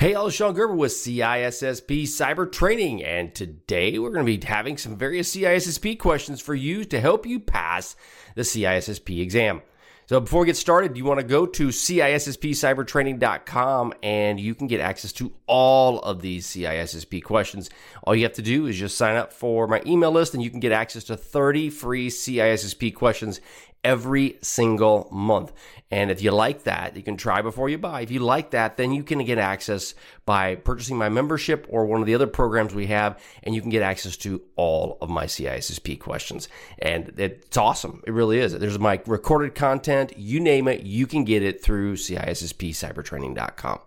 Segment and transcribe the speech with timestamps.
[0.00, 4.78] Hey, all, Sean Gerber with CISSP Cyber Training, and today we're going to be having
[4.78, 7.94] some various CISSP questions for you to help you pass
[8.34, 9.60] the CISSP exam.
[10.06, 14.80] So before we get started, you want to go to CISSPcybertraining.com and you can get
[14.80, 17.68] access to all of these CISSP questions.
[18.04, 20.50] All you have to do is just sign up for my email list and you
[20.50, 23.40] can get access to 30 free CISSP questions
[23.84, 25.52] every single month.
[25.90, 28.00] And if you like that, you can try before you buy.
[28.00, 32.00] If you like that, then you can get access by purchasing my membership or one
[32.00, 35.26] of the other programs we have, and you can get access to all of my
[35.26, 36.48] CISSP questions.
[36.78, 38.02] And it's awesome.
[38.06, 38.52] It really is.
[38.52, 43.80] There's my recorded content, you name it, you can get it through CISSPcybertraining.com.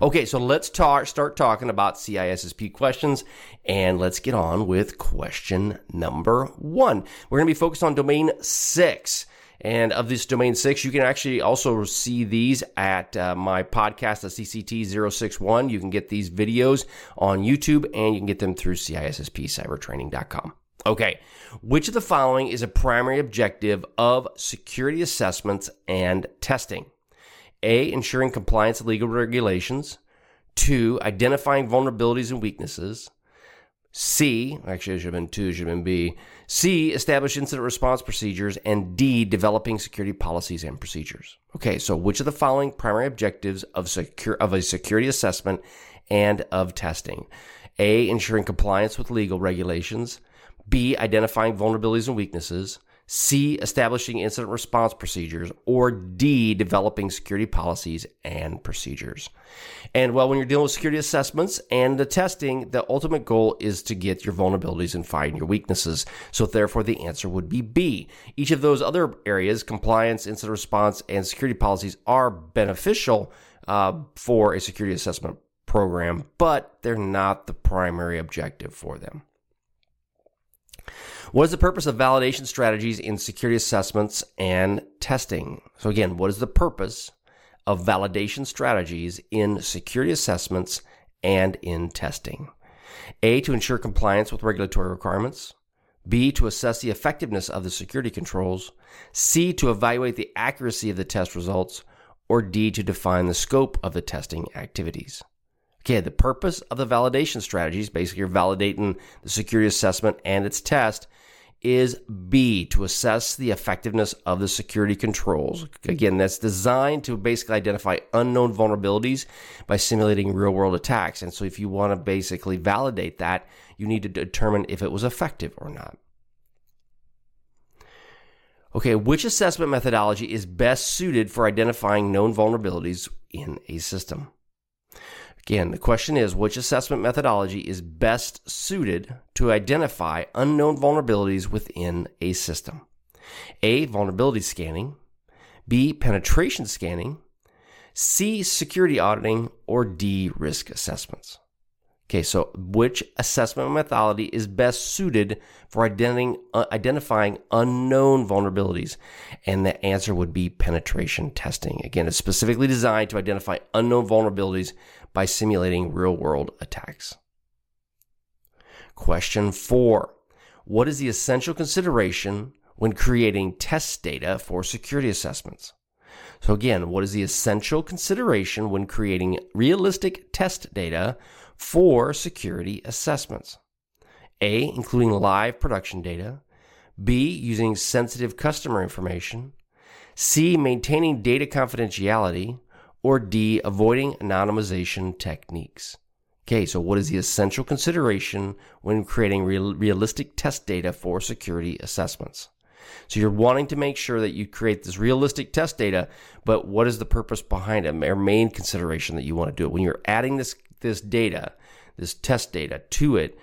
[0.00, 3.24] Okay, so let's talk, start talking about CISSP questions
[3.64, 7.04] and let's get on with question number one.
[7.28, 9.26] We're going to be focused on domain six.
[9.60, 14.20] And of this domain six, you can actually also see these at uh, my podcast,
[14.20, 15.70] the CCT061.
[15.70, 16.84] You can get these videos
[17.16, 20.52] on YouTube and you can get them through CISSPcybertraining.com.
[20.86, 21.20] Okay,
[21.60, 26.86] which of the following is a primary objective of security assessments and testing?
[27.62, 29.98] A, ensuring compliance with legal regulations.
[30.54, 33.10] Two, identifying vulnerabilities and weaknesses.
[33.92, 36.16] C, actually, it should have been two, should have been B.
[36.46, 38.56] C, establish incident response procedures.
[38.58, 41.38] And D, developing security policies and procedures.
[41.56, 45.62] Okay, so which of the following primary objectives of, secure, of a security assessment
[46.10, 47.26] and of testing?
[47.78, 50.20] A, ensuring compliance with legal regulations.
[50.68, 52.78] B, identifying vulnerabilities and weaknesses.
[53.10, 59.30] C, establishing incident response procedures, or D, developing security policies and procedures.
[59.94, 63.82] And well, when you're dealing with security assessments and the testing, the ultimate goal is
[63.84, 66.04] to get your vulnerabilities and find your weaknesses.
[66.32, 68.08] So therefore, the answer would be B.
[68.36, 73.32] Each of those other areas, compliance, incident response, and security policies are beneficial
[73.66, 79.22] uh, for a security assessment program, but they're not the primary objective for them.
[81.32, 85.62] What is the purpose of validation strategies in security assessments and testing?
[85.78, 87.10] So, again, what is the purpose
[87.66, 90.82] of validation strategies in security assessments
[91.22, 92.48] and in testing?
[93.22, 95.54] A, to ensure compliance with regulatory requirements.
[96.08, 98.72] B, to assess the effectiveness of the security controls.
[99.12, 101.84] C, to evaluate the accuracy of the test results.
[102.28, 105.22] Or D, to define the scope of the testing activities.
[105.82, 110.60] Okay, the purpose of the validation strategies, basically you're validating the security assessment and its
[110.60, 111.06] test,
[111.60, 115.66] is B, to assess the effectiveness of the security controls.
[115.84, 119.26] Again, that's designed to basically identify unknown vulnerabilities
[119.66, 121.22] by simulating real world attacks.
[121.22, 123.46] And so if you want to basically validate that,
[123.76, 125.96] you need to determine if it was effective or not.
[128.74, 134.28] Okay, which assessment methodology is best suited for identifying known vulnerabilities in a system?
[135.48, 142.06] Again, the question is which assessment methodology is best suited to identify unknown vulnerabilities within
[142.20, 142.82] a system?
[143.62, 143.86] A.
[143.86, 144.96] Vulnerability scanning.
[145.66, 145.94] B.
[145.94, 147.16] Penetration scanning.
[147.94, 148.42] C.
[148.42, 149.50] Security auditing.
[149.66, 150.30] Or D.
[150.36, 151.38] Risk assessments.
[152.10, 158.96] Okay, so which assessment methodology is best suited for identifying, uh, identifying unknown vulnerabilities?
[159.44, 161.82] And the answer would be penetration testing.
[161.84, 164.72] Again, it's specifically designed to identify unknown vulnerabilities
[165.18, 167.16] by simulating real world attacks.
[168.94, 170.14] Question four
[170.64, 175.72] What is the essential consideration when creating test data for security assessments?
[176.40, 181.16] So, again, what is the essential consideration when creating realistic test data
[181.56, 183.58] for security assessments?
[184.40, 184.68] A.
[184.68, 186.42] Including live production data.
[187.02, 187.28] B.
[187.28, 189.52] Using sensitive customer information.
[190.14, 190.56] C.
[190.56, 192.60] Maintaining data confidentiality.
[193.02, 193.60] Or D.
[193.64, 195.96] Avoiding anonymization techniques.
[196.46, 201.76] Okay, so what is the essential consideration when creating real, realistic test data for security
[201.80, 202.48] assessments?
[203.06, 206.08] So you're wanting to make sure that you create this realistic test data,
[206.44, 207.94] but what is the purpose behind it?
[208.02, 211.52] Or main consideration that you want to do it when you're adding this this data,
[211.96, 213.38] this test data to it.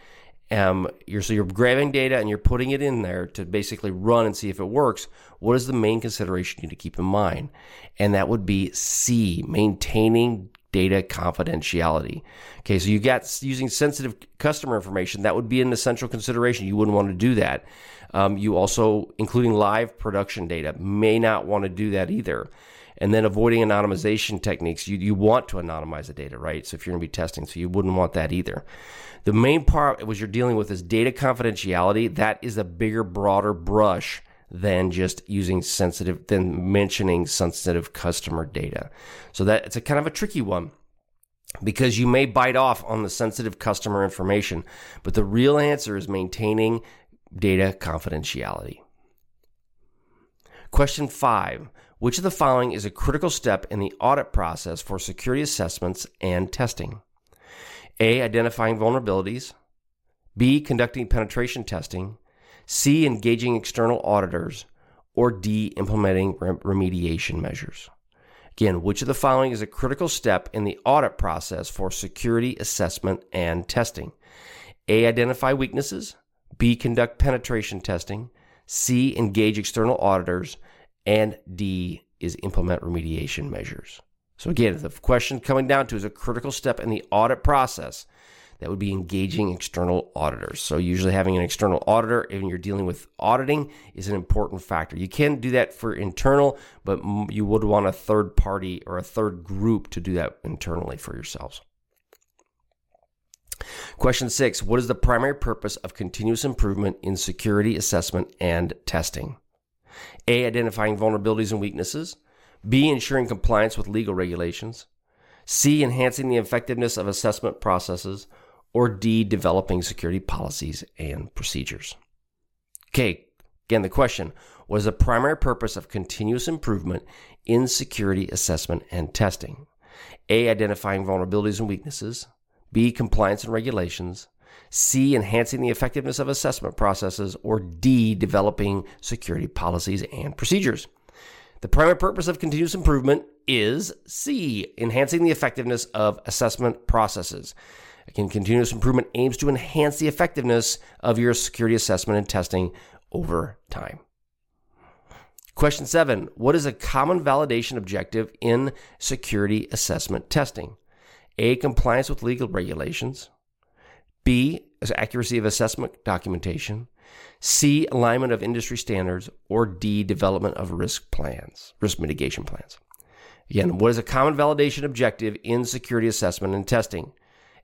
[0.52, 4.26] Um, you're so you're grabbing data and you're putting it in there to basically run
[4.26, 5.08] and see if it works.
[5.40, 7.50] What is the main consideration you need to keep in mind?
[7.98, 12.22] And that would be C, maintaining data confidentiality.
[12.60, 16.68] Okay, so you got using sensitive customer information, that would be an essential consideration.
[16.68, 17.66] You wouldn't want to do that.
[18.14, 22.50] Um, you also, including live production data, may not want to do that either.
[22.98, 26.66] And then avoiding anonymization techniques, you, you want to anonymize the data, right?
[26.66, 28.66] So if you're going to be testing, so you wouldn't want that either.
[29.26, 32.14] The main part was you're dealing with is data confidentiality.
[32.16, 34.22] That is a bigger, broader brush
[34.52, 38.90] than just using sensitive, than mentioning sensitive customer data.
[39.34, 40.72] So that it's a kind of a tricky one
[41.64, 44.64] because you may bite off on the sensitive customer information,
[45.04, 46.82] but the real answer is maintaining
[47.38, 48.80] data confidentiality.
[50.72, 51.70] Question five
[52.00, 56.08] Which of the following is a critical step in the audit process for security assessments
[56.22, 57.02] and testing?
[58.00, 58.22] A.
[58.22, 59.54] Identifying vulnerabilities.
[60.36, 60.60] B.
[60.60, 62.18] Conducting penetration testing.
[62.66, 63.06] C.
[63.06, 64.66] Engaging external auditors.
[65.14, 65.68] Or D.
[65.78, 67.90] Implementing remediation measures.
[68.52, 72.56] Again, which of the following is a critical step in the audit process for security
[72.60, 74.12] assessment and testing?
[74.88, 75.08] A.
[75.08, 76.16] Identify weaknesses.
[76.58, 76.76] B.
[76.76, 78.30] Conduct penetration testing.
[78.66, 79.18] C.
[79.18, 80.58] Engage external auditors.
[81.06, 84.02] And D is implement remediation measures.
[84.38, 88.06] So again, the question coming down to is a critical step in the audit process
[88.60, 90.62] that would be engaging external auditors.
[90.62, 94.98] So usually having an external auditor when you're dealing with auditing is an important factor.
[94.98, 99.04] You can do that for internal, but you would want a third party or a
[99.04, 101.62] third group to do that internally for yourselves.
[103.98, 109.38] Question six What is the primary purpose of continuous improvement in security assessment and testing?
[110.28, 110.46] A.
[110.46, 112.18] Identifying vulnerabilities and weaknesses.
[112.68, 112.90] B.
[112.90, 114.88] Ensuring compliance with legal regulations.
[115.46, 115.84] C.
[115.84, 118.28] Enhancing the effectiveness of assessment processes.
[118.74, 119.24] Or D.
[119.24, 121.96] Developing security policies and procedures.
[122.90, 123.28] Okay,
[123.68, 124.34] again, the question
[124.68, 127.04] was the primary purpose of continuous improvement
[127.46, 129.68] in security assessment and testing?
[130.28, 130.50] A.
[130.50, 132.28] Identifying vulnerabilities and weaknesses.
[132.76, 132.92] B.
[132.92, 134.28] Compliance and regulations.
[134.70, 135.16] C.
[135.16, 137.38] Enhancing the effectiveness of assessment processes.
[137.42, 138.14] Or D.
[138.16, 140.86] Developing security policies and procedures.
[141.62, 144.74] The primary purpose of continuous improvement is C.
[144.78, 147.56] Enhancing the effectiveness of assessment processes.
[148.10, 152.74] Again, continuous improvement aims to enhance the effectiveness of your security assessment and testing
[153.14, 154.00] over time.
[155.56, 160.76] Question seven What is a common validation objective in security assessment testing?
[161.38, 161.56] A.
[161.58, 163.30] Compliance with legal regulations.
[164.24, 164.66] B.
[164.96, 166.88] Accuracy of assessment documentation.
[167.40, 167.88] C.
[167.92, 169.30] Alignment of industry standards.
[169.50, 170.04] Or D.
[170.04, 172.80] Development of risk plans, risk mitigation plans.
[173.50, 177.12] Again, what is a common validation objective in security assessment and testing?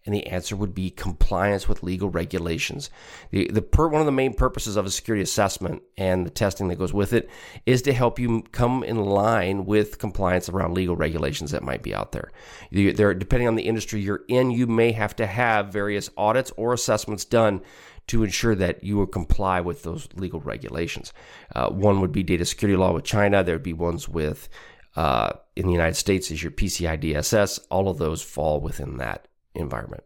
[0.06, 2.90] And the answer would be compliance with legal regulations.
[3.30, 6.70] The, the per, one of the main purposes of a security assessment and the testing
[6.70, 7.30] that goes with it
[7.68, 11.94] is to help you come in line with compliance around legal regulations that might be
[11.94, 12.32] out there.
[12.72, 16.74] there depending on the industry you're in, you may have to have various audits or
[16.74, 17.62] assessments done
[18.08, 21.14] to ensure that you will comply with those legal regulations.
[21.56, 23.44] Uh, one would be data security law with China.
[23.44, 24.50] There would be ones with
[24.96, 27.60] uh, in the United States is your PCI DSS.
[27.70, 30.04] All of those fall within that environment.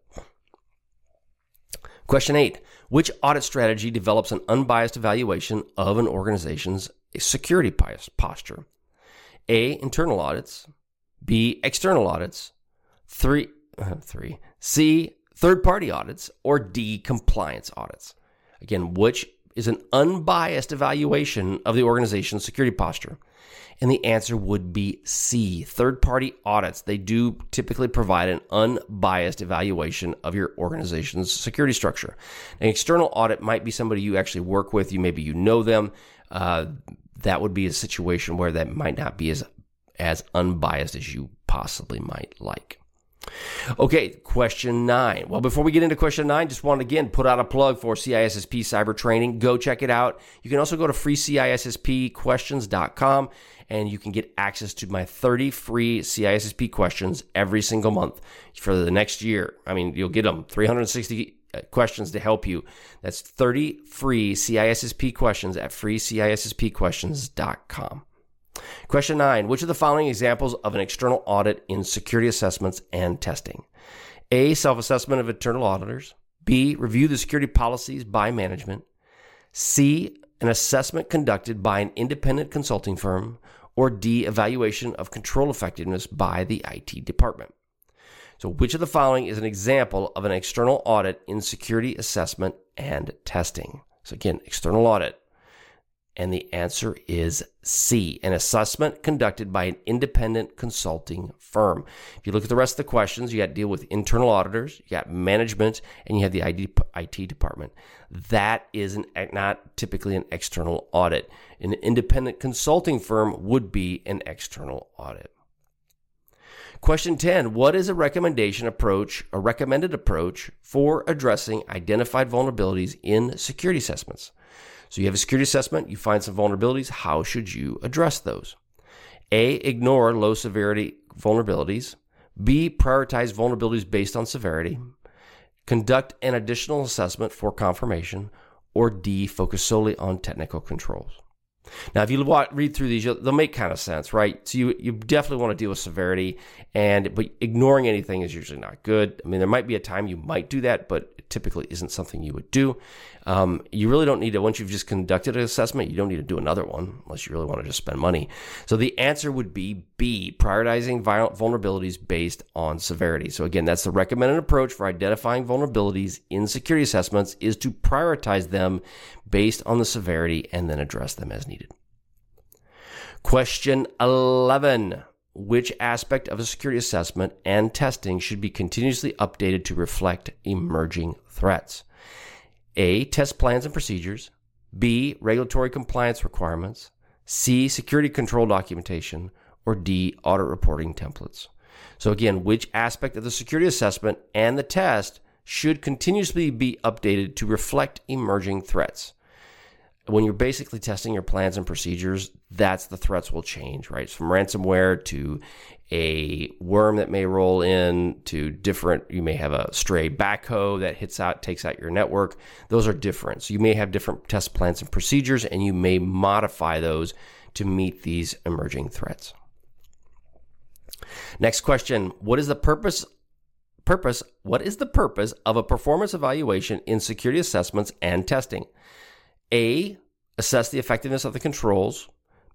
[2.07, 8.65] Question eight Which audit strategy develops an unbiased evaluation of an organization's security posture?
[9.47, 9.79] A.
[9.81, 10.67] Internal audits.
[11.23, 11.59] B.
[11.63, 12.51] External audits.
[13.07, 13.47] Three,
[13.77, 14.39] uh, three.
[14.59, 15.15] C.
[15.35, 16.29] Third party audits.
[16.43, 16.99] Or D.
[16.99, 18.15] Compliance audits.
[18.61, 23.17] Again, which is an unbiased evaluation of the organization's security posture?
[23.81, 25.63] And the answer would be C.
[25.63, 26.81] Third party audits.
[26.81, 32.15] They do typically provide an unbiased evaluation of your organization's security structure.
[32.61, 35.91] An external audit might be somebody you actually work with, you maybe you know them.
[36.31, 36.67] Uh,
[37.23, 39.43] that would be a situation where that might not be as
[39.97, 42.79] as unbiased as you possibly might like.
[43.79, 45.25] Okay, question nine.
[45.27, 47.79] Well, before we get into question nine, just want to again put out a plug
[47.79, 49.39] for CISSP cyber training.
[49.39, 50.21] Go check it out.
[50.43, 53.29] You can also go to freecisspquestions.com
[53.69, 58.19] and you can get access to my 30 free CISSP questions every single month
[58.55, 59.55] for the next year.
[59.65, 62.65] I mean, you'll get them 360 uh, questions to help you.
[63.01, 68.03] That's 30 free CISSP questions at freecisspquestions.com.
[68.87, 73.19] Question nine Which of the following examples of an external audit in security assessments and
[73.19, 73.65] testing?
[74.31, 74.53] A.
[74.53, 76.13] Self assessment of internal auditors.
[76.43, 76.75] B.
[76.75, 78.83] Review the security policies by management.
[79.51, 80.17] C.
[80.45, 83.39] An assessment conducted by an independent consulting firm.
[83.75, 84.27] Or D.
[84.27, 87.51] Evaluation of control effectiveness by the IT department.
[88.37, 92.53] So, which of the following is an example of an external audit in security assessment
[92.77, 93.81] and testing?
[94.03, 95.19] So, again, external audit
[96.17, 101.85] And the answer is C, an assessment conducted by an independent consulting firm.
[102.17, 104.29] If you look at the rest of the questions, you got to deal with internal
[104.29, 106.43] auditors, you got management, and you have the
[106.95, 107.73] IT department.
[108.09, 111.29] That is an, not typically an external audit.
[111.59, 115.31] An independent consulting firm would be an external audit.
[116.79, 123.37] Question 10 What is a recommendation approach, a recommended approach for addressing identified vulnerabilities in
[123.37, 124.31] security assessments?
[124.95, 126.89] So you have a security assessment, you find some vulnerabilities.
[126.89, 128.55] How should you address those?
[129.29, 131.95] A, ignore low severity vulnerabilities.
[132.41, 134.79] B, prioritize vulnerabilities based on severity.
[135.65, 138.29] Conduct an additional assessment for confirmation.
[138.73, 141.11] Or D, focus solely on technical controls.
[141.93, 142.23] Now, if you
[142.53, 144.47] read through these, they'll make kind of sense, right?
[144.47, 146.37] So you, you definitely want to deal with severity,
[146.73, 149.21] and but ignoring anything is usually not good.
[149.25, 152.23] I mean, there might be a time you might do that, but typically isn't something
[152.23, 152.77] you would do.
[153.25, 155.89] Um, you really don't need to once you've just conducted an assessment.
[155.89, 158.29] You don't need to do another one unless you really want to just spend money.
[158.65, 163.29] So the answer would be B: prioritizing vulnerabilities based on severity.
[163.29, 168.49] So again, that's the recommended approach for identifying vulnerabilities in security assessments is to prioritize
[168.49, 168.81] them
[169.29, 171.71] based on the severity and then address them as needed.
[173.23, 175.03] Question 11.
[175.37, 181.15] Which aspect of a security assessment and testing should be continuously updated to reflect emerging
[181.29, 181.83] threats?
[182.77, 183.03] A.
[183.03, 184.31] Test plans and procedures.
[184.77, 185.17] B.
[185.19, 186.91] Regulatory compliance requirements.
[187.25, 187.67] C.
[187.67, 189.29] Security control documentation.
[189.65, 190.15] Or D.
[190.23, 191.47] Audit reporting templates.
[191.97, 197.35] So, again, which aspect of the security assessment and the test should continuously be updated
[197.35, 199.13] to reflect emerging threats.
[200.07, 204.07] When you're basically testing your plans and procedures, that's the threats will change, right?
[204.07, 205.39] From ransomware to
[205.91, 210.97] a worm that may roll in to different, you may have a stray backhoe that
[210.97, 212.37] hits out, takes out your network.
[212.69, 213.43] Those are different.
[213.43, 217.15] So you may have different test plans and procedures, and you may modify those
[217.55, 219.33] to meet these emerging threats.
[221.39, 223.05] Next question What is the purpose
[223.85, 228.65] purpose, what is the purpose of a performance evaluation in security assessments and testing?
[229.51, 229.97] A,
[230.37, 232.09] assess the effectiveness of the controls.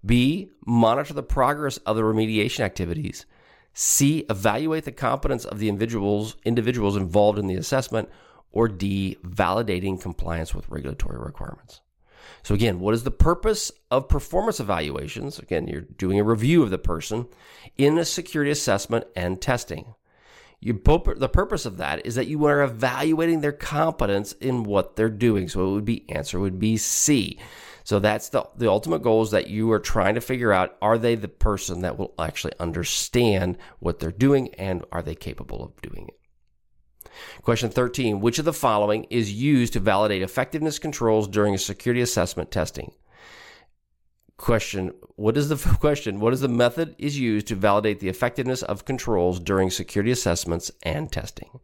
[0.05, 3.25] B, monitor the progress of the remediation activities.
[3.73, 8.09] C, evaluate the competence of the individuals individuals involved in the assessment,
[8.51, 11.81] or D, validating compliance with regulatory requirements.
[12.43, 15.39] So again, what is the purpose of performance evaluations?
[15.39, 17.27] Again, you're doing a review of the person
[17.77, 19.93] in a security assessment and testing.
[20.63, 25.09] You, the purpose of that is that you are evaluating their competence in what they're
[25.09, 25.49] doing.
[25.49, 27.39] So it would be answer would be C.
[27.83, 30.99] So that's the the ultimate goal is that you are trying to figure out are
[30.99, 35.81] they the person that will actually understand what they're doing and are they capable of
[35.81, 36.19] doing it.
[37.41, 42.01] Question 13 Which of the following is used to validate effectiveness controls during a security
[42.01, 42.91] assessment testing?
[44.41, 46.19] Question What is the question?
[46.19, 50.71] What is the method is used to validate the effectiveness of controls during security assessments
[50.81, 51.59] and testing?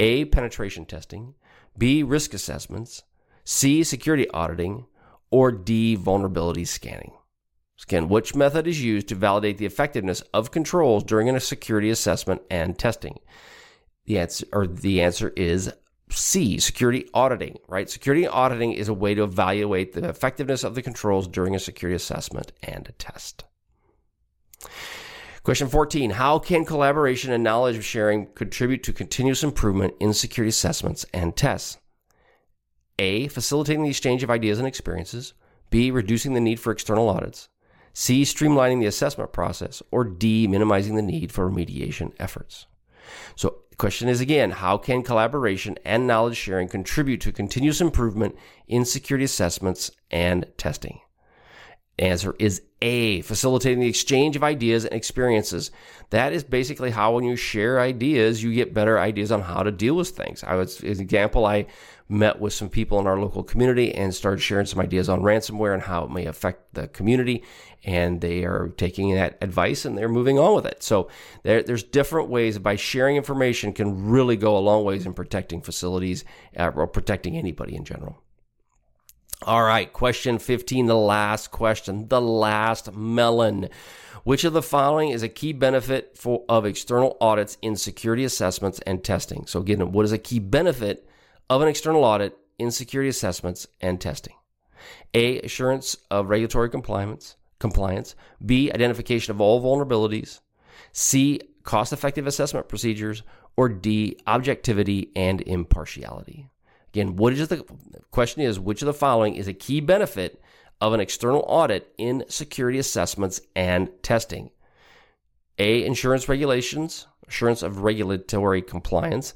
[0.00, 0.24] A.
[0.24, 1.34] Penetration testing.
[1.76, 2.02] B.
[2.02, 3.02] Risk assessments.
[3.44, 3.84] C.
[3.84, 4.86] Security auditing.
[5.30, 5.94] Or D.
[5.94, 7.12] Vulnerability scanning.
[7.82, 12.40] Again, which method is used to validate the effectiveness of controls during a security assessment
[12.50, 13.18] and testing?
[14.06, 15.70] The answer, or the answer is
[16.10, 17.90] C, security auditing, right?
[17.90, 21.96] Security auditing is a way to evaluate the effectiveness of the controls during a security
[21.96, 23.44] assessment and a test.
[25.42, 31.06] Question 14 How can collaboration and knowledge sharing contribute to continuous improvement in security assessments
[31.12, 31.78] and tests?
[32.98, 33.28] A.
[33.28, 35.34] Facilitating the exchange of ideas and experiences.
[35.70, 35.90] B.
[35.90, 37.48] Reducing the need for external audits.
[37.92, 38.22] C.
[38.22, 39.82] Streamlining the assessment process.
[39.90, 40.46] Or D.
[40.46, 42.66] Minimizing the need for remediation efforts.
[43.36, 48.84] So question is again, how can collaboration and knowledge sharing contribute to continuous improvement in
[48.84, 51.00] security assessments and testing?
[51.98, 55.70] Answer is A, facilitating the exchange of ideas and experiences.
[56.10, 59.72] That is basically how when you share ideas, you get better ideas on how to
[59.72, 60.44] deal with things.
[60.44, 61.66] I was, an example, I
[62.08, 65.74] met with some people in our local community and started sharing some ideas on ransomware
[65.74, 67.42] and how it may affect the community.
[67.84, 70.82] And they are taking that advice and they're moving on with it.
[70.82, 71.08] So
[71.42, 75.62] there, there's different ways by sharing information can really go a long ways in protecting
[75.62, 76.24] facilities
[76.56, 78.22] uh, or protecting anybody in general.
[79.42, 83.68] All right, question 15, the last question, the last melon.
[84.24, 88.80] Which of the following is a key benefit for, of external audits in security assessments
[88.86, 89.46] and testing?
[89.46, 91.06] So, again, what is a key benefit
[91.48, 94.34] of an external audit in security assessments and testing.
[95.14, 95.40] A.
[95.40, 97.36] Assurance of regulatory compliance.
[97.58, 98.14] Compliance.
[98.44, 98.70] B.
[98.72, 100.40] Identification of all vulnerabilities.
[100.92, 101.40] C.
[101.62, 103.22] Cost effective assessment procedures.
[103.56, 104.18] Or D.
[104.26, 106.50] Objectivity and impartiality.
[106.88, 107.64] Again, what is the
[108.10, 110.40] question is which of the following is a key benefit
[110.80, 114.50] of an external audit in security assessments and testing.
[115.58, 115.84] A.
[115.84, 119.34] Insurance regulations, assurance of regulatory compliance.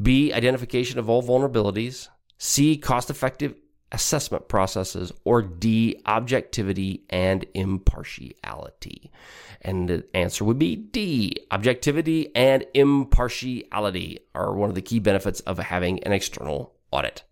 [0.00, 0.32] B.
[0.32, 2.08] Identification of all vulnerabilities.
[2.38, 2.76] C.
[2.76, 3.54] Cost effective
[3.92, 5.12] assessment processes.
[5.24, 6.00] Or D.
[6.06, 9.10] Objectivity and impartiality.
[9.62, 11.36] And the answer would be D.
[11.50, 17.24] Objectivity and impartiality are one of the key benefits of having an external audit.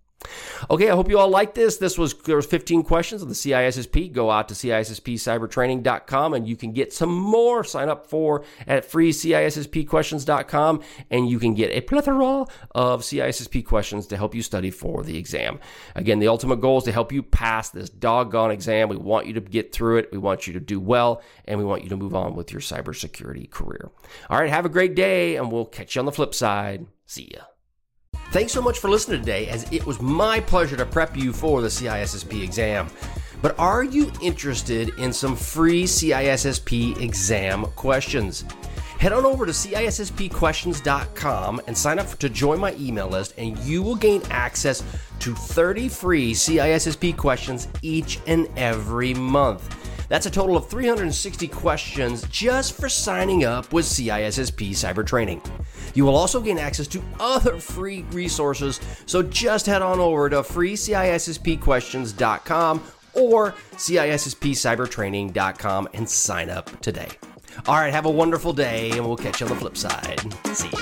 [0.71, 1.77] Okay, I hope you all like this.
[1.77, 4.13] This was there was 15 questions on the CISSP.
[4.13, 7.65] Go out to CISSPcybertraining.com and you can get some more.
[7.65, 14.17] Sign up for at freeCISSPquestions.com and you can get a plethora of CISSP questions to
[14.17, 15.61] help you study for the exam.
[15.95, 18.89] Again, the ultimate goal is to help you pass this doggone exam.
[18.89, 20.09] We want you to get through it.
[20.13, 22.61] We want you to do well and we want you to move on with your
[22.61, 23.91] cybersecurity career.
[24.31, 26.87] All right, have a great day and we'll catch you on the flip side.
[27.07, 27.43] See ya.
[28.35, 31.63] Thanks so much for listening today, as it was my pleasure to prep you for
[31.63, 32.89] the CISSP exam.
[33.41, 38.45] But are you interested in some free CISSP exam questions?
[38.99, 43.85] Head on over to CISSPquestions.com and sign up to join my email list, and you
[43.85, 44.83] will gain access
[45.21, 49.84] to 30 free CISSP questions each and every month.
[50.09, 55.43] That's a total of 360 questions just for signing up with CISSP Cyber Training.
[55.95, 60.43] You will also gain access to other free resources, so just head on over to
[60.43, 62.83] freecisspquestions.com
[63.15, 67.09] or CISSPcybertraining.com and sign up today.
[67.67, 70.21] All right, have a wonderful day, and we'll catch you on the flip side.
[70.55, 70.79] See ya.